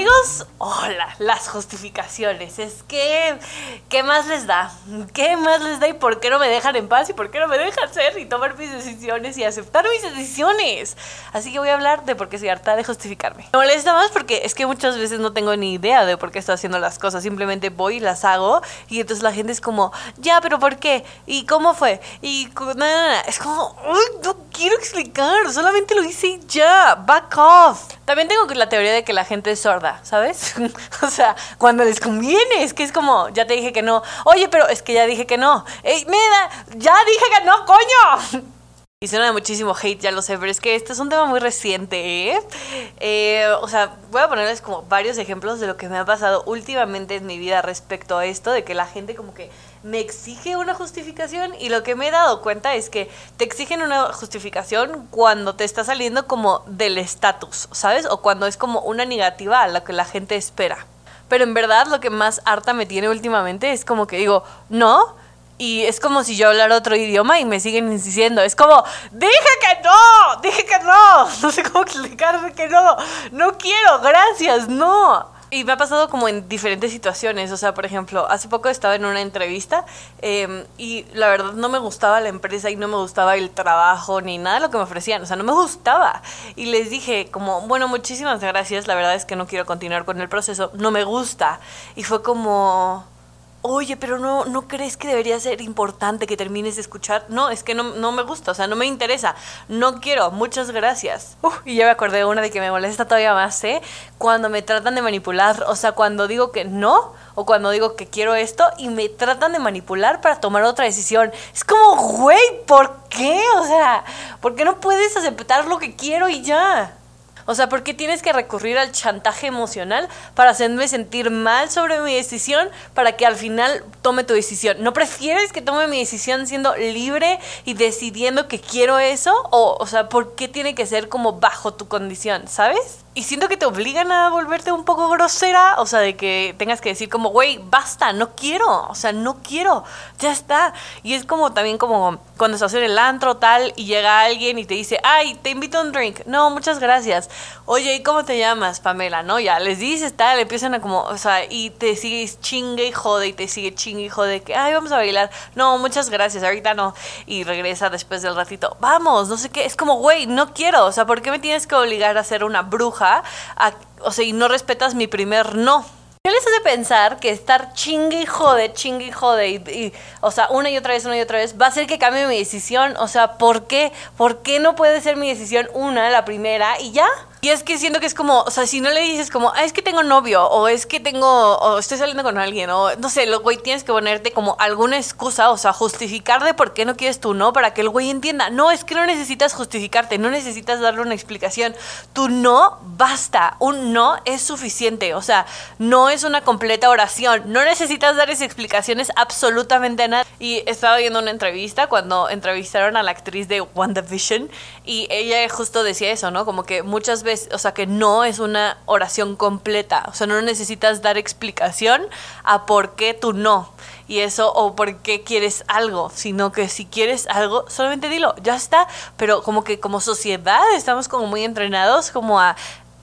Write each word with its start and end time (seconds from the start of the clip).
Amigos, 0.00 0.46
hola, 0.56 1.14
las 1.18 1.46
justificaciones. 1.50 2.58
Es 2.58 2.82
que, 2.84 3.38
¿qué 3.90 4.02
más 4.02 4.26
les 4.28 4.46
da? 4.46 4.72
¿Qué 5.12 5.36
más 5.36 5.60
les 5.60 5.78
da 5.78 5.88
y 5.88 5.92
por 5.92 6.20
qué 6.20 6.30
no 6.30 6.38
me 6.38 6.48
dejan 6.48 6.74
en 6.76 6.88
paz 6.88 7.10
y 7.10 7.12
por 7.12 7.30
qué 7.30 7.38
no 7.38 7.48
me 7.48 7.58
dejan 7.58 7.92
ser 7.92 8.16
y 8.18 8.24
tomar 8.24 8.56
mis 8.56 8.72
decisiones 8.72 9.36
y 9.36 9.44
aceptar 9.44 9.84
mis 9.86 10.02
decisiones? 10.02 10.96
Así 11.34 11.52
que 11.52 11.58
voy 11.58 11.68
a 11.68 11.74
hablar 11.74 12.06
de 12.06 12.16
por 12.16 12.30
qué 12.30 12.38
soy 12.38 12.48
harta 12.48 12.76
de 12.76 12.84
justificarme. 12.84 13.46
Me 13.52 13.58
molesta 13.58 13.92
más 13.92 14.10
porque 14.10 14.40
es 14.42 14.54
que 14.54 14.64
muchas 14.64 14.96
veces 14.96 15.20
no 15.20 15.34
tengo 15.34 15.54
ni 15.54 15.74
idea 15.74 16.06
de 16.06 16.16
por 16.16 16.30
qué 16.30 16.38
estoy 16.38 16.54
haciendo 16.54 16.78
las 16.78 16.98
cosas. 16.98 17.22
Simplemente 17.22 17.68
voy 17.68 17.96
y 17.96 18.00
las 18.00 18.24
hago 18.24 18.62
y 18.88 19.00
entonces 19.00 19.22
la 19.22 19.34
gente 19.34 19.52
es 19.52 19.60
como, 19.60 19.92
ya, 20.16 20.40
pero 20.40 20.58
¿por 20.58 20.78
qué? 20.78 21.04
¿Y 21.26 21.44
cómo 21.44 21.74
fue? 21.74 22.00
Y 22.22 22.48
nada, 22.74 23.20
es 23.26 23.38
como, 23.38 23.76
no 24.24 24.36
quiero 24.50 24.76
explicar, 24.76 25.52
solamente 25.52 25.94
lo 25.94 26.02
hice 26.04 26.26
y 26.26 26.40
ya, 26.46 26.94
back 26.94 27.36
off. 27.36 27.82
También 28.04 28.28
tengo 28.28 28.46
la 28.54 28.68
teoría 28.68 28.92
de 28.92 29.04
que 29.04 29.12
la 29.12 29.24
gente 29.24 29.50
es 29.50 29.60
sorda, 29.60 29.89
¿sabes? 30.02 30.54
o 31.02 31.10
sea, 31.10 31.34
cuando 31.58 31.84
les 31.84 32.00
conviene, 32.00 32.62
es 32.62 32.74
que 32.74 32.82
es 32.82 32.92
como, 32.92 33.28
ya 33.30 33.46
te 33.46 33.54
dije 33.54 33.72
que 33.72 33.82
no. 33.82 34.02
Oye, 34.24 34.48
pero 34.48 34.68
es 34.68 34.82
que 34.82 34.94
ya 34.94 35.06
dije 35.06 35.26
que 35.26 35.38
no. 35.38 35.64
Ey, 35.82 36.04
mira, 36.06 36.50
ya 36.76 36.94
dije 37.04 37.24
que 37.36 37.44
no, 37.44 37.64
coño. 37.66 38.44
Y 39.02 39.08
suena 39.08 39.24
de 39.24 39.32
muchísimo 39.32 39.74
hate, 39.74 39.98
ya 39.98 40.10
lo 40.10 40.20
sé, 40.20 40.36
pero 40.36 40.50
es 40.50 40.60
que 40.60 40.74
este 40.74 40.92
es 40.92 40.98
un 40.98 41.08
tema 41.08 41.24
muy 41.24 41.40
reciente, 41.40 42.32
¿eh? 42.32 42.40
¿eh? 43.00 43.46
O 43.62 43.66
sea, 43.66 43.96
voy 44.10 44.20
a 44.20 44.28
ponerles 44.28 44.60
como 44.60 44.82
varios 44.82 45.16
ejemplos 45.16 45.58
de 45.58 45.66
lo 45.66 45.78
que 45.78 45.88
me 45.88 45.96
ha 45.96 46.04
pasado 46.04 46.42
últimamente 46.44 47.16
en 47.16 47.24
mi 47.24 47.38
vida 47.38 47.62
respecto 47.62 48.18
a 48.18 48.26
esto, 48.26 48.52
de 48.52 48.62
que 48.62 48.74
la 48.74 48.84
gente 48.84 49.14
como 49.14 49.32
que 49.32 49.50
me 49.82 50.00
exige 50.00 50.56
una 50.56 50.74
justificación 50.74 51.54
y 51.58 51.68
lo 51.68 51.82
que 51.82 51.94
me 51.94 52.08
he 52.08 52.10
dado 52.10 52.42
cuenta 52.42 52.74
es 52.74 52.90
que 52.90 53.10
te 53.36 53.44
exigen 53.44 53.82
una 53.82 54.12
justificación 54.12 55.06
cuando 55.10 55.54
te 55.54 55.64
está 55.64 55.84
saliendo 55.84 56.26
como 56.26 56.62
del 56.66 56.98
estatus, 56.98 57.68
¿sabes? 57.72 58.06
O 58.06 58.20
cuando 58.20 58.46
es 58.46 58.56
como 58.56 58.80
una 58.80 59.04
negativa 59.04 59.62
a 59.62 59.68
lo 59.68 59.82
que 59.84 59.92
la 59.92 60.04
gente 60.04 60.36
espera. 60.36 60.86
Pero 61.28 61.44
en 61.44 61.54
verdad 61.54 61.86
lo 61.86 62.00
que 62.00 62.10
más 62.10 62.42
harta 62.44 62.72
me 62.72 62.86
tiene 62.86 63.08
últimamente 63.08 63.72
es 63.72 63.84
como 63.84 64.06
que 64.06 64.18
digo, 64.18 64.44
no, 64.68 65.14
y 65.60 65.84
es 65.84 66.00
como 66.00 66.24
si 66.24 66.36
yo 66.36 66.48
hablara 66.48 66.74
otro 66.74 66.96
idioma 66.96 67.38
y 67.38 67.44
me 67.44 67.60
siguen 67.60 67.92
insistiendo. 67.92 68.40
Es 68.40 68.56
como, 68.56 68.82
dije 69.12 69.32
que 69.60 69.82
no, 69.82 70.40
dije 70.42 70.64
que 70.64 70.78
no. 70.78 71.28
No 71.42 71.52
sé 71.52 71.62
cómo 71.62 71.82
explicar 71.82 72.52
que 72.54 72.66
no. 72.66 72.96
No 73.32 73.58
quiero, 73.58 74.00
gracias, 74.00 74.68
no. 74.68 75.39
Y 75.52 75.64
me 75.64 75.72
ha 75.72 75.76
pasado 75.76 76.08
como 76.08 76.28
en 76.28 76.48
diferentes 76.48 76.92
situaciones. 76.92 77.50
O 77.50 77.56
sea, 77.56 77.74
por 77.74 77.84
ejemplo, 77.84 78.26
hace 78.30 78.48
poco 78.48 78.68
estaba 78.68 78.94
en 78.94 79.04
una 79.04 79.20
entrevista 79.20 79.84
em, 80.22 80.64
y 80.78 81.06
la 81.12 81.28
verdad 81.28 81.52
no 81.54 81.68
me 81.68 81.78
gustaba 81.78 82.20
la 82.20 82.28
empresa 82.28 82.70
y 82.70 82.76
no 82.76 82.86
me 82.86 82.96
gustaba 82.96 83.34
el 83.34 83.50
trabajo 83.50 84.20
ni 84.20 84.38
nada 84.38 84.56
de 84.56 84.60
lo 84.62 84.70
que 84.70 84.76
me 84.76 84.84
ofrecían. 84.84 85.22
O 85.22 85.26
sea, 85.26 85.36
no 85.36 85.42
me 85.44 85.52
gustaba. 85.52 86.22
Y 86.54 86.66
les 86.66 86.88
dije 86.88 87.30
como, 87.32 87.62
bueno, 87.62 87.88
muchísimas 87.88 88.40
gracias. 88.40 88.86
La 88.86 88.94
verdad 88.94 89.14
es 89.16 89.24
que 89.24 89.34
no 89.34 89.48
quiero 89.48 89.66
continuar 89.66 90.04
con 90.04 90.20
el 90.20 90.28
proceso. 90.28 90.70
No 90.74 90.92
me 90.92 91.02
gusta. 91.02 91.58
Y 91.96 92.04
fue 92.04 92.22
como 92.22 93.04
oye, 93.62 93.96
pero 93.96 94.18
no, 94.18 94.44
¿no 94.46 94.68
crees 94.68 94.96
que 94.96 95.08
debería 95.08 95.38
ser 95.38 95.60
importante 95.60 96.26
que 96.26 96.36
termines 96.36 96.76
de 96.76 96.80
escuchar? 96.80 97.24
No, 97.28 97.50
es 97.50 97.62
que 97.62 97.74
no, 97.74 97.82
no 97.82 98.12
me 98.12 98.22
gusta, 98.22 98.52
o 98.52 98.54
sea, 98.54 98.66
no 98.66 98.76
me 98.76 98.86
interesa, 98.86 99.34
no 99.68 100.00
quiero, 100.00 100.30
muchas 100.30 100.70
gracias. 100.70 101.36
y 101.64 101.76
ya 101.76 101.84
me 101.84 101.90
acordé 101.90 102.18
de 102.18 102.24
una 102.24 102.40
de 102.40 102.50
que 102.50 102.60
me 102.60 102.70
molesta 102.70 103.04
todavía 103.04 103.34
más, 103.34 103.62
¿eh? 103.64 103.82
Cuando 104.18 104.48
me 104.48 104.62
tratan 104.62 104.94
de 104.94 105.02
manipular, 105.02 105.64
o 105.66 105.76
sea, 105.76 105.92
cuando 105.92 106.26
digo 106.26 106.52
que 106.52 106.64
no, 106.64 107.12
o 107.34 107.46
cuando 107.46 107.70
digo 107.70 107.96
que 107.96 108.06
quiero 108.06 108.34
esto 108.34 108.64
y 108.78 108.88
me 108.88 109.08
tratan 109.08 109.52
de 109.52 109.58
manipular 109.58 110.20
para 110.20 110.40
tomar 110.40 110.62
otra 110.64 110.84
decisión. 110.84 111.32
Es 111.54 111.64
como, 111.64 111.96
güey, 111.96 112.40
¿por 112.66 112.96
qué? 113.08 113.40
O 113.58 113.66
sea, 113.66 114.04
¿por 114.40 114.54
qué 114.54 114.64
no 114.64 114.80
puedes 114.80 115.16
aceptar 115.16 115.66
lo 115.66 115.78
que 115.78 115.96
quiero 115.96 116.28
y 116.28 116.42
ya? 116.42 116.96
O 117.50 117.54
sea, 117.56 117.68
¿por 117.68 117.82
qué 117.82 117.94
tienes 117.94 118.22
que 118.22 118.32
recurrir 118.32 118.78
al 118.78 118.92
chantaje 118.92 119.48
emocional 119.48 120.08
para 120.36 120.52
hacerme 120.52 120.86
sentir 120.86 121.30
mal 121.30 121.68
sobre 121.68 122.00
mi 122.00 122.14
decisión 122.14 122.68
para 122.94 123.16
que 123.16 123.26
al 123.26 123.34
final 123.34 123.82
tome 124.02 124.22
tu 124.22 124.34
decisión? 124.34 124.76
¿No 124.84 124.92
prefieres 124.92 125.52
que 125.52 125.60
tome 125.60 125.88
mi 125.88 125.98
decisión 125.98 126.46
siendo 126.46 126.76
libre 126.76 127.40
y 127.64 127.74
decidiendo 127.74 128.46
que 128.46 128.60
quiero 128.60 129.00
eso? 129.00 129.34
O, 129.50 129.76
o 129.80 129.86
sea, 129.88 130.08
¿por 130.08 130.36
qué 130.36 130.46
tiene 130.46 130.76
que 130.76 130.86
ser 130.86 131.08
como 131.08 131.40
bajo 131.40 131.74
tu 131.74 131.88
condición? 131.88 132.46
¿Sabes? 132.46 133.00
Y 133.12 133.24
siento 133.24 133.48
que 133.48 133.56
te 133.56 133.66
obligan 133.66 134.12
a 134.12 134.30
volverte 134.30 134.70
un 134.70 134.84
poco 134.84 135.08
grosera, 135.08 135.74
o 135.78 135.86
sea, 135.86 135.98
de 135.98 136.14
que 136.14 136.54
tengas 136.56 136.80
que 136.80 136.90
decir 136.90 137.08
como, 137.08 137.30
güey, 137.30 137.58
basta, 137.58 138.12
no 138.12 138.36
quiero, 138.36 138.86
o 138.88 138.94
sea, 138.94 139.12
no 139.12 139.42
quiero, 139.42 139.82
ya 140.20 140.30
está. 140.30 140.74
Y 141.02 141.14
es 141.14 141.24
como 141.24 141.52
también 141.52 141.76
como 141.76 142.20
cuando 142.36 142.54
estás 142.54 142.72
en 142.74 142.84
el 142.84 142.96
antro 142.96 143.36
tal 143.36 143.72
y 143.74 143.86
llega 143.86 144.20
alguien 144.20 144.60
y 144.60 144.64
te 144.64 144.74
dice, 144.74 145.00
ay, 145.02 145.34
te 145.34 145.50
invito 145.50 145.78
a 145.78 145.82
un 145.82 145.90
drink. 145.90 146.20
No, 146.26 146.50
muchas 146.50 146.78
gracias. 146.78 147.28
Oye, 147.66 147.96
¿y 147.96 148.02
cómo 148.04 148.24
te 148.24 148.38
llamas, 148.38 148.78
Pamela? 148.78 149.24
No, 149.24 149.40
ya 149.40 149.58
les 149.58 149.80
dices 149.80 150.16
tal, 150.16 150.38
empiezan 150.38 150.74
a 150.74 150.80
como, 150.80 151.02
o 151.02 151.18
sea, 151.18 151.44
y 151.50 151.70
te 151.70 151.96
sigues 151.96 152.40
chingue 152.40 152.86
y 152.86 152.92
jode 152.92 153.26
y 153.26 153.32
te 153.32 153.48
sigue 153.48 153.74
chingue 153.74 154.04
y 154.04 154.08
jode 154.08 154.42
que, 154.42 154.54
ay, 154.54 154.72
vamos 154.72 154.92
a 154.92 154.98
bailar. 154.98 155.30
No, 155.56 155.78
muchas 155.78 156.10
gracias, 156.10 156.44
ahorita 156.44 156.74
no. 156.74 156.94
Y 157.26 157.42
regresa 157.42 157.90
después 157.90 158.22
del 158.22 158.36
ratito, 158.36 158.76
vamos, 158.78 159.28
no 159.28 159.36
sé 159.36 159.50
qué. 159.50 159.64
Es 159.64 159.74
como, 159.74 159.94
güey, 159.96 160.28
no 160.28 160.54
quiero, 160.54 160.86
o 160.86 160.92
sea, 160.92 161.06
¿por 161.06 161.22
qué 161.22 161.32
me 161.32 161.40
tienes 161.40 161.66
que 161.66 161.74
obligar 161.74 162.16
a 162.16 162.22
ser 162.22 162.44
una 162.44 162.62
bruja? 162.62 162.99
O 164.02 164.12
sea, 164.12 164.24
y 164.24 164.32
no 164.32 164.48
respetas 164.48 164.94
mi 164.94 165.06
primer 165.06 165.54
no. 165.54 165.84
¿Qué 166.22 166.30
les 166.30 166.46
hace 166.46 166.60
pensar 166.60 167.18
que 167.18 167.30
estar 167.30 167.72
chingue 167.72 168.20
y 168.20 168.26
jode, 168.26 168.74
chingue 168.74 169.06
y 169.06 169.10
jode, 169.10 169.48
y, 169.48 169.92
o 170.20 170.30
sea, 170.30 170.48
una 170.50 170.68
y 170.68 170.76
otra 170.76 170.92
vez, 170.92 171.06
una 171.06 171.16
y 171.16 171.20
otra 171.22 171.38
vez, 171.38 171.58
va 171.58 171.64
a 171.64 171.68
hacer 171.70 171.86
que 171.86 171.98
cambie 171.98 172.26
mi 172.26 172.36
decisión? 172.36 172.94
O 172.98 173.08
sea, 173.08 173.38
¿por 173.38 173.66
qué? 173.66 173.90
¿Por 174.18 174.42
qué 174.42 174.60
no 174.60 174.76
puede 174.76 175.00
ser 175.00 175.16
mi 175.16 175.30
decisión 175.30 175.70
una, 175.72 176.10
la 176.10 176.26
primera, 176.26 176.78
y 176.78 176.92
ya? 176.92 177.08
Y 177.42 177.48
es 177.48 177.62
que 177.62 177.78
siento 177.78 178.00
que 178.00 178.06
es 178.06 178.12
como, 178.12 178.42
o 178.42 178.50
sea, 178.50 178.66
si 178.66 178.80
no 178.80 178.90
le 178.90 179.00
dices 179.00 179.30
como, 179.30 179.50
ah, 179.54 179.64
es 179.64 179.72
que 179.72 179.80
tengo 179.80 180.02
novio, 180.02 180.44
o 180.44 180.68
es 180.68 180.84
que 180.84 181.00
tengo, 181.00 181.56
o 181.56 181.78
estoy 181.78 181.96
saliendo 181.96 182.22
con 182.22 182.36
alguien, 182.36 182.68
o 182.68 182.94
no 182.96 183.08
sé, 183.08 183.24
lo 183.24 183.40
güey 183.40 183.56
tienes 183.56 183.82
que 183.82 183.92
ponerte 183.92 184.32
como 184.32 184.56
alguna 184.58 184.98
excusa, 184.98 185.48
o 185.48 185.56
sea, 185.56 185.72
justificar 185.72 186.44
de 186.44 186.52
por 186.52 186.74
qué 186.74 186.84
no 186.84 186.98
quieres 186.98 187.18
tú 187.18 187.32
no, 187.32 187.54
para 187.54 187.72
que 187.72 187.80
el 187.80 187.88
güey 187.88 188.10
entienda. 188.10 188.50
No, 188.50 188.70
es 188.70 188.84
que 188.84 188.94
no 188.94 189.06
necesitas 189.06 189.54
justificarte, 189.54 190.18
no 190.18 190.28
necesitas 190.28 190.80
darle 190.80 191.00
una 191.00 191.14
explicación. 191.14 191.74
Tu 192.12 192.28
no 192.28 192.78
basta, 192.82 193.56
un 193.58 193.94
no 193.94 194.18
es 194.26 194.42
suficiente, 194.42 195.14
o 195.14 195.22
sea, 195.22 195.46
no 195.78 196.10
es 196.10 196.24
una 196.24 196.42
completa 196.42 196.90
oración, 196.90 197.44
no 197.46 197.64
necesitas 197.64 198.16
darles 198.16 198.42
explicaciones 198.42 199.10
absolutamente 199.16 200.02
a 200.02 200.08
nada. 200.08 200.26
Y 200.38 200.62
estaba 200.66 200.98
viendo 200.98 201.20
una 201.20 201.30
entrevista 201.30 201.86
cuando 201.86 202.28
entrevistaron 202.28 202.98
a 202.98 203.02
la 203.02 203.12
actriz 203.12 203.48
de 203.48 203.62
WandaVision 203.62 204.50
y 204.84 205.06
ella 205.10 205.48
justo 205.48 205.82
decía 205.82 206.10
eso, 206.10 206.30
¿no? 206.30 206.44
Como 206.44 206.64
que 206.64 206.82
muchas 206.82 207.22
veces 207.22 207.29
o 207.52 207.58
sea, 207.58 207.72
que 207.72 207.86
no 207.86 208.24
es 208.24 208.38
una 208.38 208.78
oración 208.86 209.36
completa, 209.36 210.04
o 210.08 210.14
sea, 210.14 210.26
no 210.26 210.40
necesitas 210.42 211.02
dar 211.02 211.18
explicación 211.18 212.02
a 212.44 212.66
por 212.66 212.94
qué 212.94 213.14
tú 213.14 213.32
no. 213.32 213.72
Y 214.08 214.20
eso 214.20 214.52
o 214.52 214.74
por 214.74 214.96
qué 214.98 215.22
quieres 215.22 215.64
algo, 215.68 216.10
sino 216.12 216.50
que 216.50 216.68
si 216.68 216.84
quieres 216.84 217.28
algo, 217.28 217.64
solamente 217.68 218.08
dilo, 218.08 218.34
ya 218.42 218.56
está, 218.56 218.88
pero 219.16 219.42
como 219.42 219.62
que 219.62 219.78
como 219.78 220.00
sociedad 220.00 220.62
estamos 220.74 221.06
como 221.06 221.26
muy 221.26 221.44
entrenados 221.44 222.10
como 222.10 222.40
a 222.40 222.56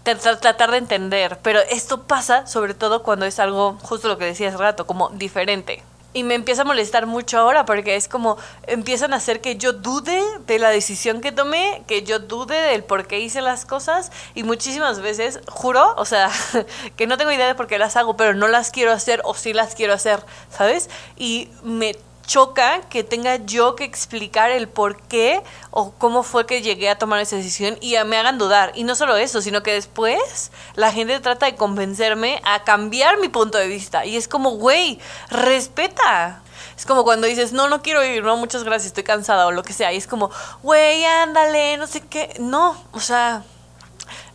tratar 0.03 0.71
de 0.71 0.77
entender, 0.77 1.39
pero 1.41 1.59
esto 1.69 2.03
pasa 2.03 2.47
sobre 2.47 2.73
todo 2.73 3.03
cuando 3.03 3.25
es 3.25 3.39
algo, 3.39 3.77
justo 3.83 4.07
lo 4.07 4.17
que 4.17 4.25
decías 4.25 4.57
rato, 4.57 4.88
como 4.88 5.09
diferente. 5.09 5.83
Y 6.18 6.24
me 6.24 6.34
empieza 6.34 6.64
a 6.64 6.66
molestar 6.66 7.06
mucho 7.06 7.38
ahora 7.38 7.64
porque 7.68 7.96
es 7.96 8.08
como 8.08 8.38
empiezan 8.66 9.14
a 9.14 9.18
hacer 9.18 9.40
que 9.40 9.56
yo 9.56 9.72
dude 9.72 10.19
de 10.48 10.58
la 10.58 10.72
decisión 10.72 11.22
que 11.22 11.31
tomé, 11.31 11.84
que 11.86 12.02
yo 12.02 12.18
dude 12.18 12.60
del 12.60 12.84
por 12.84 13.06
qué 13.06 13.19
hice 13.19 13.40
las 13.40 13.66
cosas 13.66 14.12
y 14.34 14.42
muchísimas 14.42 15.00
veces, 15.00 15.40
juro, 15.48 15.94
o 15.96 16.06
sea, 16.06 16.31
que 16.98 17.06
no 17.06 17.19
tengo 17.19 17.31
idea 17.31 17.46
de 17.46 17.54
por 17.54 17.68
qué 17.68 17.78
las 17.78 17.98
hago, 17.98 18.18
pero 18.18 18.34
no 18.34 18.48
las 18.48 18.72
quiero 18.72 18.94
hacer 18.94 19.22
o 19.25 19.36
sí 19.36 19.54
las 19.54 19.75
quiero 19.75 19.94
hacer, 19.94 20.25
¿sabes? 20.50 20.90
Y 21.18 21.50
me 21.62 21.96
choca 22.27 22.81
que 22.81 23.03
tenga 23.03 23.38
yo 23.38 23.75
que 23.75 23.85
explicar 23.85 24.51
el 24.51 24.68
por 24.68 25.01
qué 25.01 25.41
o 25.71 25.91
cómo 25.91 26.21
fue 26.21 26.45
que 26.45 26.62
llegué 26.62 26.89
a 26.89 26.97
tomar 26.97 27.21
esa 27.21 27.38
decisión 27.38 27.77
y 27.81 27.95
me 28.06 28.18
hagan 28.18 28.38
dudar. 28.38 28.74
Y 28.75 28.83
no 28.83 28.94
solo 28.94 29.15
eso, 29.15 29.41
sino 29.41 29.63
que 29.63 29.74
después 29.74 30.51
la 30.75 30.91
gente 30.91 31.19
trata 31.19 31.47
de 31.47 31.56
convencerme 31.56 32.39
a 32.44 32.63
cambiar 32.63 33.19
mi 33.19 33.29
punto 33.29 33.57
de 33.57 33.68
vista. 33.68 34.06
Y 34.06 34.18
es 34.18 34.27
como, 34.27 34.51
güey, 34.51 35.00
respeta. 35.29 36.44
Es 36.77 36.85
como 36.85 37.03
cuando 37.03 37.25
dices, 37.25 37.53
no, 37.53 37.69
no 37.69 37.81
quiero 37.81 38.03
ir, 38.03 38.24
no, 38.24 38.38
muchas 38.38 38.63
gracias, 38.63 38.88
estoy 38.88 39.03
cansada 39.03 39.47
o 39.47 39.51
lo 39.51 39.63
que 39.63 39.73
sea. 39.73 39.94
Y 39.94 39.97
es 39.97 40.06
como, 40.06 40.30
güey, 40.62 41.03
ándale, 41.06 41.77
no 41.77 41.88
sé 41.88 42.01
qué. 42.01 42.35
No, 42.39 42.77
o 42.91 43.00
sea, 43.00 43.44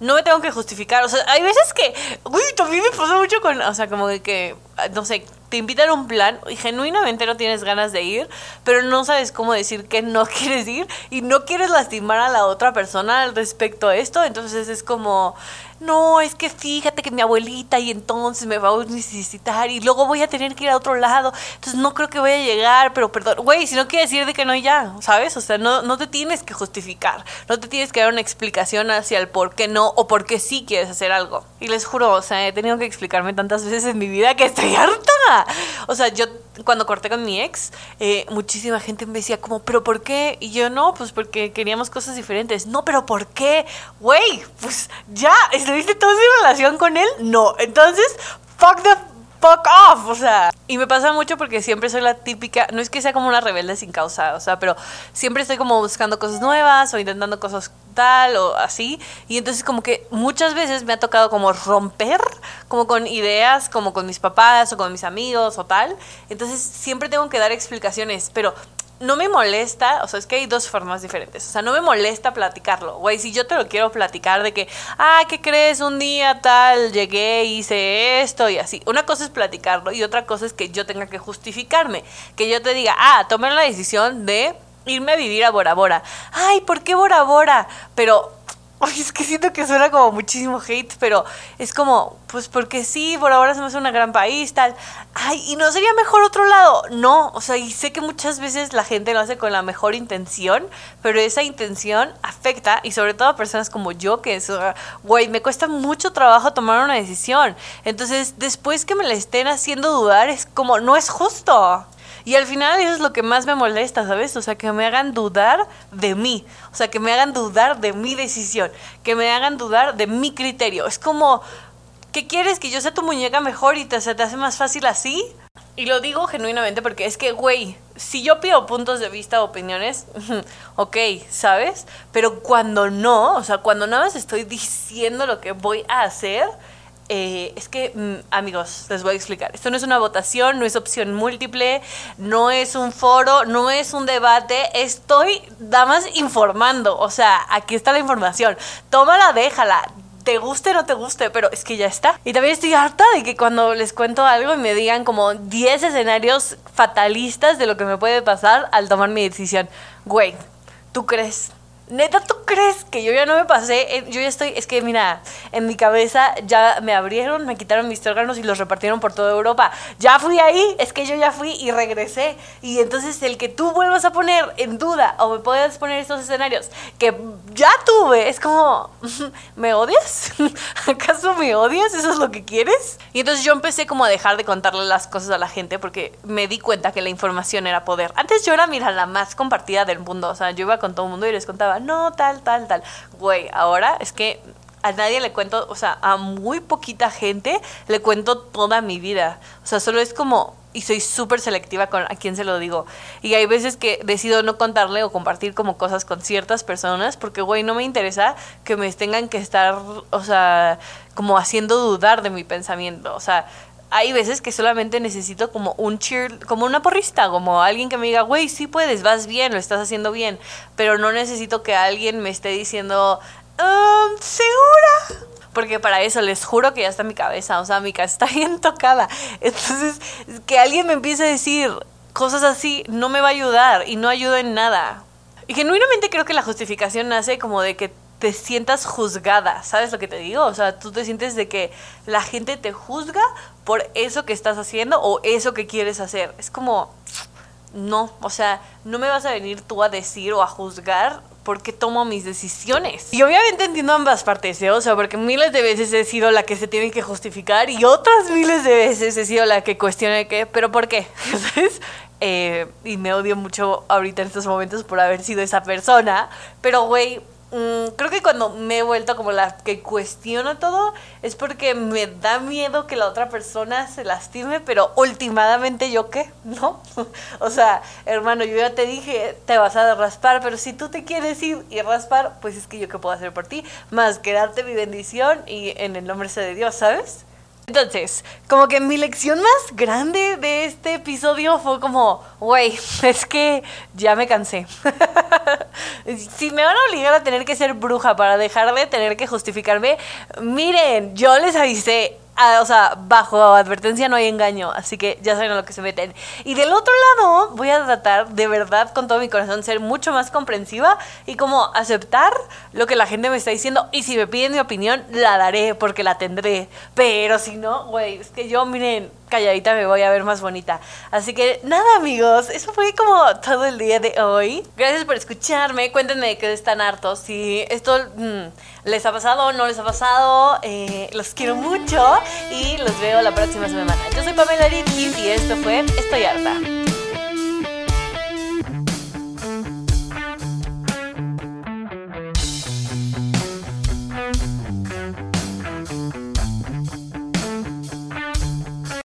no 0.01 0.15
me 0.15 0.23
tengo 0.23 0.41
que 0.41 0.51
justificar. 0.51 1.05
O 1.05 1.09
sea, 1.09 1.21
hay 1.29 1.43
veces 1.43 1.73
que, 1.75 2.19
uy, 2.25 2.43
también 2.57 2.83
me 2.83 2.91
pasa 2.91 3.17
mucho 3.19 3.41
con, 3.43 3.61
o 3.61 3.75
sea, 3.75 3.89
como 3.89 4.09
que 4.23 4.57
no 4.93 5.05
sé, 5.05 5.25
te 5.53 5.59
invitan 5.59 5.91
a 5.91 5.93
un 5.93 6.07
plan 6.07 6.41
y 6.49 6.57
genuinamente 6.57 7.27
no 7.27 7.37
tienes 7.37 7.63
ganas 7.63 7.93
de 7.93 8.01
ir, 8.01 8.27
pero 8.65 8.83
no 8.85 9.05
sabes 9.05 9.33
cómo 9.33 9.53
decir 9.53 9.87
que 9.87 10.01
no 10.01 10.25
quieres 10.39 10.67
ir 10.67 10.87
y 11.11 11.21
no 11.21 11.45
quieres 11.45 11.69
lastimar 11.69 12.21
a 12.21 12.31
la 12.31 12.47
otra 12.47 12.73
persona 12.73 13.31
respecto 13.33 13.89
a 13.89 13.97
esto, 13.97 14.25
entonces 14.25 14.69
es 14.69 14.83
como, 14.83 15.35
no, 15.83 16.21
es 16.21 16.35
que 16.35 16.49
fíjate 16.49 17.03
que 17.03 17.11
mi 17.11 17.21
abuelita 17.21 17.79
y 17.79 17.91
entonces 17.91 18.47
me 18.47 18.59
va 18.59 18.71
a 18.71 18.85
necesitar 18.85 19.71
y 19.71 19.81
luego 19.81 20.07
voy 20.07 20.23
a 20.23 20.29
tener 20.29 20.55
que 20.55 20.65
ir 20.65 20.71
a 20.71 20.77
otro 20.77 20.95
lado, 20.95 21.33
entonces 21.55 21.81
no 21.81 21.95
creo 21.95 22.09
que 22.09 22.19
voy 22.19 22.31
a 22.31 22.39
llegar, 22.39 22.95
pero 22.95 23.13
perdón, 23.13 23.37
güey, 23.45 23.67
si 23.67 23.75
no 23.75 23.89
quiere 23.89 24.05
decir 24.05 24.25
de 24.27 24.35
que 24.35 24.45
no 24.45 24.55
ya, 24.55 24.95
¿sabes? 25.01 25.37
O 25.37 25.41
sea, 25.41 25.59
no, 25.59 25.83
no 25.83 25.99
te 25.99 26.07
tienes 26.07 26.43
que 26.43 26.55
justificar, 26.55 27.25
no 27.49 27.59
te 27.61 27.69
tienes 27.69 27.93
que 27.93 28.01
dar 28.01 28.13
una 28.13 28.21
explicación 28.21 28.91
hacia 28.91 29.19
el 29.19 29.29
por 29.29 29.55
qué 29.55 29.69
no 29.69 29.89
o 29.89 30.07
por 30.07 30.25
qué 30.25 30.39
sí 30.39 30.65
quieres 30.67 30.91
hacer 30.91 31.13
algo. 31.13 31.45
Y 31.61 31.69
les 31.69 31.85
juro, 31.85 32.13
o 32.13 32.23
sea, 32.23 32.47
he 32.47 32.53
tenido 32.53 32.79
que 32.79 32.85
explicarme 32.85 33.33
tantas 33.35 33.65
veces 33.65 33.85
en 33.85 33.99
mi 33.99 34.09
vida 34.09 34.35
que 34.35 34.45
estoy 34.45 34.75
harta. 34.75 35.47
O 35.89 35.95
sea, 35.95 36.09
yo 36.09 36.27
cuando 36.65 36.87
corté 36.87 37.09
con 37.09 37.25
mi 37.25 37.41
ex, 37.41 37.73
eh, 38.01 38.27
muchísima 38.31 38.81
gente 38.81 39.07
me 39.07 39.15
decía 39.15 39.41
como, 39.41 39.61
pero 39.61 39.83
¿por 39.83 40.03
qué? 40.03 40.37
Y 40.41 40.53
yo 40.53 40.71
no, 40.71 40.95
pues 40.95 41.13
porque 41.13 41.53
queríamos 41.53 41.91
cosas 41.91 42.17
diferentes. 42.17 42.67
No, 42.67 42.85
pero 42.85 43.07
¿por 43.07 43.27
qué? 43.27 43.67
Güey, 44.01 44.45
pues 44.61 44.91
ya, 45.13 45.35
¿estuviste 45.53 45.95
toda 45.95 46.13
mi 46.15 46.21
relación 46.43 46.79
con 46.79 46.97
él? 46.97 47.09
No, 47.21 47.55
entonces, 47.59 48.17
fuck 48.59 48.83
the 48.83 49.12
fuck 49.43 49.67
off, 49.91 50.07
o 50.07 50.15
sea. 50.15 50.53
Y 50.69 50.79
me 50.79 50.87
pasa 50.87 51.13
mucho 51.13 51.37
porque 51.37 51.61
siempre 51.61 51.91
soy 51.91 52.01
la 52.01 52.15
típica, 52.15 52.69
no 52.73 52.81
es 52.81 52.89
que 52.89 53.03
sea 53.03 53.13
como 53.13 53.27
una 53.29 53.41
rebelde 53.41 53.77
sin 53.77 53.91
causa, 53.91 54.35
o 54.35 54.41
sea, 54.41 54.59
pero 54.59 54.77
siempre 55.13 55.43
estoy 55.43 55.57
como 55.57 55.81
buscando 55.81 56.19
cosas 56.19 56.41
nuevas 56.41 56.95
o 56.95 56.99
intentando 56.99 57.41
cosas 57.41 57.73
tal 57.95 58.37
o 58.37 58.57
así. 58.57 59.01
Y 59.29 59.39
entonces 59.39 59.65
como 59.65 59.83
que 59.83 60.07
muchas 60.11 60.55
veces 60.55 60.85
me 60.85 60.93
ha 60.93 61.01
tocado 61.01 61.29
como 61.29 61.53
romper, 61.53 62.21
como 62.69 62.87
con 62.87 63.07
ideas, 63.07 63.69
como 63.69 63.93
con 63.93 64.07
mis 64.07 64.21
papás 64.21 64.73
o 64.73 64.77
con 64.77 64.93
mis 64.93 65.05
amigos 65.05 65.59
o 65.59 65.67
tal. 65.67 65.97
Entonces 66.31 66.61
siempre 66.61 67.09
tengo 67.09 67.29
que 67.29 67.39
dar 67.39 67.53
explicaciones, 67.53 68.31
pero 68.33 68.55
no 69.03 69.17
me 69.17 69.29
molesta, 69.29 70.03
o 70.05 70.09
sea, 70.09 70.19
es 70.19 70.27
que 70.27 70.37
hay 70.37 70.47
dos 70.47 70.69
formas 70.69 71.03
diferentes. 71.03 71.47
O 71.47 71.51
sea, 71.51 71.61
no 71.61 71.73
me 71.73 71.81
molesta 71.81 72.33
platicarlo. 72.33 72.99
Güey, 72.99 73.19
si 73.19 73.33
yo 73.33 73.47
te 73.47 73.57
lo 73.57 73.69
quiero 73.69 73.91
platicar 73.91 74.43
de 74.43 74.53
que, 74.53 74.69
ah, 74.97 75.23
¿qué 75.29 75.41
crees? 75.41 75.81
Un 75.81 75.99
día 75.99 76.41
tal, 76.41 76.93
llegué, 76.93 77.45
hice 77.45 78.23
esto 78.23 78.49
y 78.49 78.59
así. 78.59 78.81
Una 78.87 79.05
cosa 79.05 79.25
es 79.25 79.31
platicarlo 79.31 79.93
y 79.93 80.03
otra 80.05 80.25
cosa 80.25 80.47
es 80.47 80.53
que 80.53 80.71
yo 80.71 80.87
tenga 80.87 81.07
que 81.09 81.19
justificarme. 81.19 82.05
Que 82.37 82.49
yo 82.49 82.63
te 82.63 82.75
diga, 82.75 82.95
ah, 82.97 83.27
tomé 83.29 83.51
la 83.51 83.63
decisión 83.63 84.25
de 84.25 84.55
irme 84.87 85.13
a 85.13 85.17
vivir 85.17 85.45
a 85.45 85.51
Bora 85.51 85.75
Bora. 85.75 86.03
Ay, 86.33 86.61
¿por 86.61 86.83
qué 86.83 86.95
Bora 86.95 87.23
Bora? 87.25 87.69
Pero 87.95 88.33
Es 88.83 89.13
que 89.13 89.23
siento 89.23 89.53
que 89.53 89.67
suena 89.67 89.91
como 89.91 90.11
muchísimo 90.11 90.61
hate, 90.61 90.95
pero 90.99 91.25
es 91.59 91.73
como, 91.73 92.19
pues 92.27 92.49
porque 92.49 92.85
sí, 92.85 93.17
por 93.19 93.33
ahora 93.33 93.53
hace 93.53 93.79
un 93.79 93.85
gran 93.85 94.13
país, 94.13 94.53
tal. 94.55 94.75
Ay, 95.15 95.43
¿y 95.47 95.57
no 95.57 95.71
sería 95.71 95.95
mejor 95.95 96.23
otro 96.23 96.45
lado? 96.45 96.83
No, 96.91 97.31
o 97.35 97.41
sea, 97.41 97.57
y 97.57 97.71
sé 97.71 97.93
que 97.93 98.01
muchas 98.01 98.41
veces 98.41 98.73
la 98.73 98.83
gente 98.83 99.15
lo 99.15 99.21
hace 99.21 99.39
con 99.39 99.53
la 99.53 99.63
mejor 99.63 99.95
intención, 99.95 100.67
pero 101.01 101.21
esa 101.21 101.43
intención 101.43 102.13
afecta, 102.23 102.81
y 102.83 102.93
sobre 102.93 103.15
todo 103.15 103.29
a 103.29 103.37
personas 103.37 103.71
como 103.71 103.93
yo, 103.93 104.21
que 104.21 104.35
es, 104.35 104.51
güey, 105.05 105.29
me 105.29 105.43
cuesta 105.43 105.69
mucho 105.69 106.13
trabajo 106.13 106.53
tomar 106.53 106.85
una 106.85 106.95
decisión. 106.95 107.57
Entonces, 107.85 108.35
después 108.39 108.85
que 108.85 108.97
me 108.97 109.05
la 109.05 109.15
estén 109.15 109.47
haciendo 109.47 109.93
dudar, 109.93 110.29
es 110.29 110.47
como, 110.47 110.81
no 110.81 110.97
es 110.97 111.09
justo. 111.09 111.87
Y 112.25 112.37
al 112.37 112.47
final 112.47 112.81
eso 112.81 112.95
es 112.95 113.01
lo 113.01 113.13
que 113.13 113.23
más 113.23 113.47
me 113.47 113.55
molesta, 113.55 114.07
¿sabes? 114.07 114.37
O 114.37 114.43
sea, 114.43 114.57
que 114.57 114.73
me 114.73 114.87
hagan 114.87 115.15
dudar 115.15 115.67
de 115.91 116.15
mí. 116.15 116.45
O 116.73 116.75
sea, 116.75 116.89
que 116.89 117.01
me 117.01 117.13
hagan 117.13 117.33
dudar 117.33 117.81
de 117.81 117.93
mi 117.93 118.15
decisión. 118.15 118.71
Que 119.03 119.15
me 119.15 119.31
hagan 119.31 119.59
dudar 119.59 119.97
de 119.97 120.07
mi 120.07 120.33
criterio. 120.33 120.87
Es 120.87 120.99
como, 120.99 121.43
¿qué 122.13 122.27
quieres? 122.27 122.59
¿Que 122.59 122.71
yo 122.71 122.81
sea 122.81 122.95
tu 122.95 123.03
muñeca 123.03 123.41
mejor 123.41 123.77
y 123.77 123.85
te, 123.85 124.01
se 124.01 124.15
te 124.15 124.23
hace 124.23 124.37
más 124.37 124.57
fácil 124.57 124.87
así? 124.87 125.25
Y 125.75 125.87
lo 125.87 126.01
digo 126.01 126.27
genuinamente 126.27 126.83
porque 126.83 127.07
es 127.07 127.17
que, 127.17 127.33
güey, 127.33 127.77
si 127.97 128.23
yo 128.23 128.41
pido 128.41 128.67
puntos 128.67 129.01
de 129.01 129.09
vista 129.09 129.43
opiniones, 129.43 130.07
ok, 130.77 130.97
¿sabes? 131.31 131.87
Pero 132.13 132.41
cuando 132.41 132.91
no, 132.91 133.35
o 133.35 133.43
sea, 133.43 133.59
cuando 133.59 133.87
nada 133.87 134.05
más 134.05 134.17
estoy 134.17 134.45
diciendo 134.45 135.27
lo 135.27 135.41
que 135.41 135.53
voy 135.53 135.85
a 135.89 136.03
hacer, 136.03 136.47
eh, 137.15 137.53
es 137.57 137.69
que, 137.69 137.93
mm, 137.95 138.25
amigos, 138.31 138.87
les 138.89 139.03
voy 139.03 139.13
a 139.13 139.17
explicar. 139.17 139.51
Esto 139.53 139.69
no 139.69 139.77
es 139.77 139.83
una 139.83 139.99
votación, 139.99 140.59
no 140.59 140.65
es 140.65 140.77
opción 140.77 141.13
múltiple, 141.13 141.83
no 142.17 142.51
es 142.51 142.75
un 142.75 142.91
foro, 142.91 143.45
no 143.45 143.71
es 143.71 143.93
un 143.93 144.07
debate. 144.07 144.57
Estoy, 144.83 145.43
damas, 145.59 146.07
informando. 146.17 146.99
O 146.99 147.11
sea, 147.11 147.45
aquí 147.51 147.75
está 147.75 147.93
la 147.93 147.99
información. 147.99 148.57
Tómala, 148.89 149.35
déjala 149.35 149.83
te 150.25 150.39
guste 150.39 150.71
o 150.71 150.75
no 150.75 150.87
te 150.87 150.95
guste, 150.95 151.29
pero 151.29 151.51
es 151.51 151.65
que 151.65 151.77
ya 151.77 151.87
está. 151.87 152.19
Y 152.25 152.33
también 152.33 152.55
estoy 152.55 152.73
harta 152.73 153.05
de 153.15 153.25
que 153.25 153.37
cuando 153.37 153.75
les 153.75 153.93
cuento 153.93 154.25
algo 154.25 154.55
y 154.55 154.57
me 154.57 154.73
digan 154.73 155.05
como 155.05 155.35
10 155.35 155.83
escenarios 155.83 156.57
fatalistas 156.73 157.59
de 157.59 157.67
lo 157.67 157.77
que 157.77 157.85
me 157.85 157.99
puede 157.99 158.23
pasar 158.23 158.71
al 158.73 158.89
tomar 158.89 159.11
mi 159.11 159.29
decisión. 159.29 159.69
Güey, 160.07 160.35
¿tú 160.93 161.05
crees? 161.05 161.51
Neta, 161.93 162.21
¿tú 162.21 162.35
crees 162.47 162.85
que 162.85 163.05
yo 163.05 163.13
ya 163.13 163.27
no 163.27 163.37
me 163.37 163.45
pasé? 163.45 164.03
Yo 164.09 164.19
ya 164.19 164.27
estoy, 164.27 164.55
es 164.57 164.67
que 164.67 164.81
mira, 164.81 165.21
en 165.53 165.67
mi 165.67 165.77
cabeza 165.77 166.35
ya 166.47 166.79
me 166.81 166.95
abrieron, 166.95 167.45
me 167.45 167.55
quitaron 167.55 167.87
mis 167.87 168.07
órganos 168.07 168.39
y 168.39 168.43
los 168.43 168.57
repartieron 168.57 168.99
por 168.99 169.13
toda 169.13 169.31
Europa. 169.31 169.71
Ya 169.99 170.19
fui 170.19 170.39
ahí, 170.39 170.75
es 170.79 170.95
que 170.95 171.05
yo 171.05 171.15
ya 171.17 171.33
fui 171.33 171.53
y 171.53 171.71
regresé. 171.71 172.39
Y 172.63 172.79
entonces 172.79 173.23
el 173.23 173.37
que 173.37 173.51
tú 173.51 173.73
vuelvas 173.73 174.07
a 174.07 174.13
poner 174.13 174.55
en 174.57 174.79
duda 174.79 175.17
o 175.19 175.35
me 175.35 175.41
puedas 175.41 175.77
poner 175.77 175.99
estos 175.99 176.23
escenarios 176.23 176.71
que 176.99 177.15
ya 177.53 177.69
tuve, 177.85 178.31
es 178.31 178.41
como, 178.41 178.89
¿me 179.57 179.75
odias? 179.75 180.33
¿Acaso 180.89 181.35
me 181.35 181.55
odias? 181.55 181.93
¿Eso 181.93 182.11
es 182.11 182.17
lo 182.17 182.31
que 182.31 182.43
quieres? 182.43 182.99
Y 183.13 183.21
entonces 183.21 183.45
yo 183.45 183.53
empecé 183.53 183.87
como 183.87 184.07
a 184.07 184.09
dejar 184.09 184.39
de 184.39 184.47
contarle 184.47 184.87
las 184.87 185.09
cosas 185.09 185.29
a 185.29 185.37
la 185.37 185.49
gente 185.49 185.79
porque 185.79 186.19
me 186.25 186.49
di 186.49 186.59
cuenta 186.59 186.91
que 186.93 187.03
la 187.03 187.11
información 187.11 187.67
era 187.67 187.85
poder. 187.85 188.13
Antes 188.17 188.47
yo 188.47 188.55
era, 188.55 188.67
mira, 188.67 188.91
la 188.93 189.05
más 189.05 189.35
compartida 189.35 189.85
del 189.85 189.99
mundo. 189.99 190.31
O 190.31 190.35
sea, 190.35 190.53
yo 190.53 190.63
iba 190.63 190.79
con 190.79 190.95
todo 190.95 191.05
el 191.05 191.11
mundo 191.11 191.27
y 191.27 191.33
les 191.33 191.45
contaba, 191.45 191.82
no, 191.83 192.13
tal, 192.13 192.43
tal, 192.43 192.67
tal. 192.69 192.83
Güey, 193.19 193.49
ahora 193.53 193.97
es 194.01 194.13
que 194.13 194.41
a 194.83 194.93
nadie 194.93 195.21
le 195.21 195.33
cuento, 195.33 195.67
o 195.69 195.75
sea, 195.75 195.99
a 196.03 196.17
muy 196.17 196.61
poquita 196.61 197.11
gente 197.11 197.61
le 197.89 198.01
cuento 198.01 198.39
toda 198.39 198.81
mi 198.81 198.99
vida. 199.01 199.39
O 199.63 199.67
sea, 199.67 199.81
solo 199.81 200.01
es 200.01 200.13
como, 200.13 200.57
y 200.73 200.83
soy 200.83 201.01
súper 201.01 201.41
selectiva 201.41 201.87
con 201.87 202.03
a 202.03 202.17
quién 202.17 202.35
se 202.37 202.45
lo 202.45 202.59
digo. 202.59 202.87
Y 203.21 203.35
hay 203.35 203.47
veces 203.47 203.77
que 203.77 204.01
decido 204.05 204.43
no 204.43 204.59
contarle 204.59 205.05
o 205.05 205.13
compartir 205.13 205.55
como 205.55 205.79
cosas 205.79 206.05
con 206.05 206.21
ciertas 206.21 206.65
personas 206.65 207.17
porque, 207.17 207.43
güey, 207.43 207.63
no 207.63 207.75
me 207.75 207.85
interesa 207.85 208.35
que 208.65 208.77
me 208.77 208.93
tengan 208.93 209.29
que 209.29 209.39
estar, 209.39 209.77
o 210.11 210.23
sea, 210.25 210.79
como 211.15 211.39
haciendo 211.39 211.77
dudar 211.77 212.23
de 212.23 212.31
mi 212.31 212.43
pensamiento. 212.43 213.15
O 213.15 213.21
sea, 213.21 213.47
hay 213.93 214.13
veces 214.15 214.41
que 214.41 214.53
solamente 214.53 215.01
necesito 215.01 215.53
como 215.53 215.75
un 215.77 215.99
cheer, 215.99 216.47
como 216.47 216.65
una 216.65 216.81
porrista, 216.81 217.29
como 217.29 217.63
alguien 217.63 217.91
que 217.91 217.99
me 217.99 218.07
diga, 218.07 218.23
güey, 218.23 218.49
sí 218.49 218.67
puedes, 218.67 219.03
vas 219.03 219.27
bien, 219.27 219.53
lo 219.53 219.59
estás 219.59 219.81
haciendo 219.81 220.13
bien, 220.13 220.39
pero 220.77 220.97
no 220.97 221.13
necesito 221.13 221.63
que 221.63 221.75
alguien 221.75 222.21
me 222.21 222.31
esté 222.31 222.49
diciendo, 222.49 223.21
um, 223.59 224.19
¿segura? 224.19 225.29
Porque 225.53 225.79
para 225.79 226.01
eso 226.01 226.23
les 226.23 226.43
juro 226.43 226.73
que 226.73 226.81
ya 226.81 226.89
está 226.89 227.03
mi 227.03 227.13
cabeza, 227.13 227.61
o 227.61 227.67
sea, 227.67 227.81
mi 227.81 227.93
cabeza 227.93 228.13
está 228.25 228.35
bien 228.35 228.61
tocada. 228.63 229.11
Entonces, 229.43 230.01
que 230.47 230.59
alguien 230.59 230.87
me 230.87 230.95
empiece 230.95 231.25
a 231.25 231.27
decir 231.27 231.71
cosas 232.15 232.43
así 232.43 232.85
no 232.89 233.11
me 233.11 233.21
va 233.21 233.29
a 233.29 233.33
ayudar 233.33 233.87
y 233.87 233.97
no 233.97 234.09
ayuda 234.09 234.41
en 234.41 234.55
nada. 234.55 235.05
Y 235.49 235.55
genuinamente 235.55 236.09
creo 236.09 236.25
que 236.25 236.33
la 236.33 236.43
justificación 236.43 237.09
nace 237.09 237.39
como 237.39 237.61
de 237.61 237.77
que 237.77 237.93
te 238.23 238.33
sientas 238.33 238.87
juzgada, 238.87 239.65
¿sabes 239.65 239.91
lo 239.91 239.99
que 239.99 240.07
te 240.07 240.15
digo? 240.19 240.45
O 240.45 240.55
sea, 240.55 240.79
tú 240.79 240.93
te 240.93 241.05
sientes 241.05 241.35
de 241.35 241.49
que 241.49 241.73
la 242.07 242.23
gente 242.23 242.57
te 242.57 242.73
juzga 242.73 243.21
por 243.65 243.85
eso 243.95 244.25
que 244.25 244.33
estás 244.33 244.59
haciendo 244.59 245.03
o 245.03 245.19
eso 245.25 245.55
que 245.55 245.67
quieres 245.67 245.99
hacer. 245.99 246.33
Es 246.39 246.49
como, 246.49 246.95
no, 247.75 248.13
o 248.21 248.31
sea, 248.31 248.63
no 248.85 249.01
me 249.01 249.09
vas 249.09 249.27
a 249.27 249.33
venir 249.33 249.61
tú 249.61 249.83
a 249.83 249.89
decir 249.89 250.35
o 250.35 250.41
a 250.41 250.47
juzgar 250.47 251.21
por 251.43 251.63
qué 251.65 251.73
tomo 251.73 252.05
mis 252.05 252.25
decisiones. 252.25 253.13
Y 253.13 253.25
obviamente 253.25 253.65
entiendo 253.65 253.93
ambas 253.93 254.23
partes, 254.23 254.63
¿eh? 254.63 254.71
O 254.71 254.81
sea, 254.81 254.95
porque 254.95 255.17
miles 255.17 255.51
de 255.51 255.61
veces 255.61 255.93
he 255.93 256.05
sido 256.05 256.31
la 256.31 256.45
que 256.45 256.55
se 256.55 256.69
tiene 256.69 256.93
que 256.93 257.03
justificar 257.03 257.71
y 257.71 257.85
otras 257.85 258.31
miles 258.31 258.63
de 258.63 258.73
veces 258.73 259.17
he 259.17 259.27
sido 259.27 259.47
la 259.47 259.63
que 259.63 259.77
cuestiona 259.77 260.27
que, 260.27 260.47
pero 260.47 260.71
¿por 260.71 260.87
qué? 260.87 261.09
Eh, 262.25 262.69
y 262.85 262.99
me 262.99 263.13
odio 263.13 263.35
mucho 263.35 263.85
ahorita 263.89 264.23
en 264.23 264.29
estos 264.29 264.47
momentos 264.47 264.85
por 264.85 265.01
haber 265.01 265.25
sido 265.25 265.43
esa 265.43 265.65
persona. 265.65 266.31
Pero, 266.61 266.85
güey, 266.85 267.21
Mm, 267.53 267.89
creo 267.97 268.09
que 268.09 268.23
cuando 268.23 268.49
me 268.49 268.79
he 268.79 268.83
vuelto 268.83 269.15
como 269.15 269.31
la 269.31 269.59
que 269.59 269.83
cuestiona 269.83 270.59
todo 270.59 270.95
es 271.21 271.37
porque 271.37 271.75
me 271.75 272.07
da 272.07 272.39
miedo 272.39 272.87
que 272.87 272.97
la 272.97 273.07
otra 273.07 273.29
persona 273.29 273.87
se 273.89 274.05
lastime, 274.05 274.61
pero 274.61 274.91
últimamente 274.97 275.93
yo 275.93 276.09
qué, 276.09 276.33
¿no? 276.45 276.81
o 277.41 277.51
sea, 277.51 277.83
hermano, 278.07 278.45
yo 278.45 278.57
ya 278.57 278.75
te 278.75 278.87
dije, 278.87 279.37
te 279.45 279.59
vas 279.59 279.77
a 279.77 279.95
raspar, 279.95 280.41
pero 280.43 280.57
si 280.57 280.73
tú 280.73 280.89
te 280.89 281.05
quieres 281.05 281.43
ir 281.43 281.63
y 281.69 281.83
raspar, 281.83 282.39
pues 282.41 282.57
es 282.57 282.67
que 282.67 282.79
yo 282.79 282.89
qué 282.89 282.99
puedo 282.99 283.15
hacer 283.15 283.35
por 283.35 283.47
ti, 283.47 283.65
más 283.91 284.19
que 284.19 284.33
darte 284.33 284.65
mi 284.65 284.73
bendición 284.73 285.43
y 285.47 285.75
en 285.77 285.97
el 285.97 286.07
nombre 286.07 286.31
de 286.31 286.55
Dios, 286.55 286.75
¿sabes? 286.75 287.27
Entonces, 287.75 288.23
como 288.49 288.69
que 288.69 288.81
mi 288.81 288.99
lección 288.99 289.41
más 289.41 289.75
grande 289.75 290.37
de 290.37 290.67
este 290.67 290.93
episodio 290.93 291.59
fue 291.59 291.81
como, 291.81 292.23
güey, 292.39 292.79
es 293.03 293.25
que 293.25 293.63
ya 293.95 294.15
me 294.15 294.27
cansé. 294.27 294.67
si 296.37 296.51
me 296.51 296.63
van 296.63 296.77
a 296.77 296.91
obligar 296.91 297.15
a 297.15 297.23
tener 297.23 297.47
que 297.47 297.57
ser 297.57 297.73
bruja 297.73 298.15
para 298.15 298.37
dejar 298.37 298.75
de 298.75 298.87
tener 298.87 299.17
que 299.17 299.27
justificarme, 299.27 299.97
miren, 300.43 301.17
yo 301.17 301.39
les 301.39 301.57
avisé, 301.57 302.19
o 302.61 302.65
sea, 302.65 302.97
bajo 302.99 303.41
advertencia 303.55 304.09
no 304.09 304.17
hay 304.17 304.27
engaño, 304.27 304.71
así 304.73 304.97
que 304.97 305.19
ya 305.23 305.35
saben 305.35 305.53
a 305.53 305.55
lo 305.55 305.65
que 305.65 305.73
se 305.73 305.83
meten. 305.83 306.15
Y 306.45 306.55
del 306.55 306.73
otro 306.73 306.93
lado, 307.17 307.51
voy 307.51 307.71
a 307.71 307.85
tratar 307.85 308.29
de 308.31 308.49
verdad 308.49 308.93
con 308.93 309.07
todo 309.07 309.19
mi 309.19 309.29
corazón 309.29 309.63
ser 309.63 309.81
mucho 309.81 310.13
más 310.13 310.31
comprensiva 310.31 310.99
y 311.27 311.37
como 311.37 311.71
aceptar 311.75 312.33
lo 312.73 312.87
que 312.87 312.97
la 312.97 313.07
gente 313.07 313.31
me 313.31 313.37
está 313.37 313.51
diciendo. 313.51 313.89
Y 313.93 314.03
si 314.03 314.17
me 314.17 314.27
piden 314.27 314.53
mi 314.53 314.61
opinión, 314.61 315.05
la 315.11 315.39
daré 315.39 315.75
porque 315.75 316.03
la 316.03 316.19
tendré. 316.19 316.69
Pero 316.95 317.39
si 317.39 317.57
no, 317.57 317.87
güey, 317.87 318.17
es 318.17 318.29
que 318.29 318.49
yo, 318.49 318.65
miren, 318.67 319.11
calladita 319.33 319.73
me 319.75 319.87
voy 319.87 320.03
a 320.03 320.11
ver 320.11 320.25
más 320.25 320.43
bonita. 320.43 320.79
Así 321.11 321.33
que 321.33 321.59
nada, 321.65 321.97
amigos, 321.97 322.51
eso 322.51 322.73
fue 322.75 322.95
como 322.95 323.41
todo 323.41 323.65
el 323.65 323.79
día 323.79 323.99
de 323.99 324.21
hoy. 324.21 324.63
Gracias 324.77 325.07
por 325.07 325.17
escucharme. 325.17 325.91
Cuéntenme 325.91 326.29
de 326.29 326.39
qué 326.39 326.53
están 326.53 326.83
hartos. 326.83 327.21
Si 327.21 327.65
esto 327.71 327.99
mm, 328.17 328.89
les 328.89 329.07
ha 329.07 329.13
pasado 329.13 329.47
o 329.47 329.53
no 329.53 329.67
les 329.67 329.79
ha 329.79 329.85
pasado, 329.85 330.59
eh, 330.63 331.09
los 331.15 331.33
quiero 331.33 331.57
mucho 331.57 332.19
y 332.51 332.77
los 332.77 333.01
veo 333.01 333.23
la 333.23 333.35
próxima 333.35 333.69
semana. 333.69 333.97
Yo 334.15 334.23
soy 334.23 334.35
Pamela 334.35 334.69
Ritkis 334.69 335.19
y 335.19 335.29
esto 335.29 335.57
fue 335.57 335.81
Estoy 335.81 336.25
harta. 336.25 336.82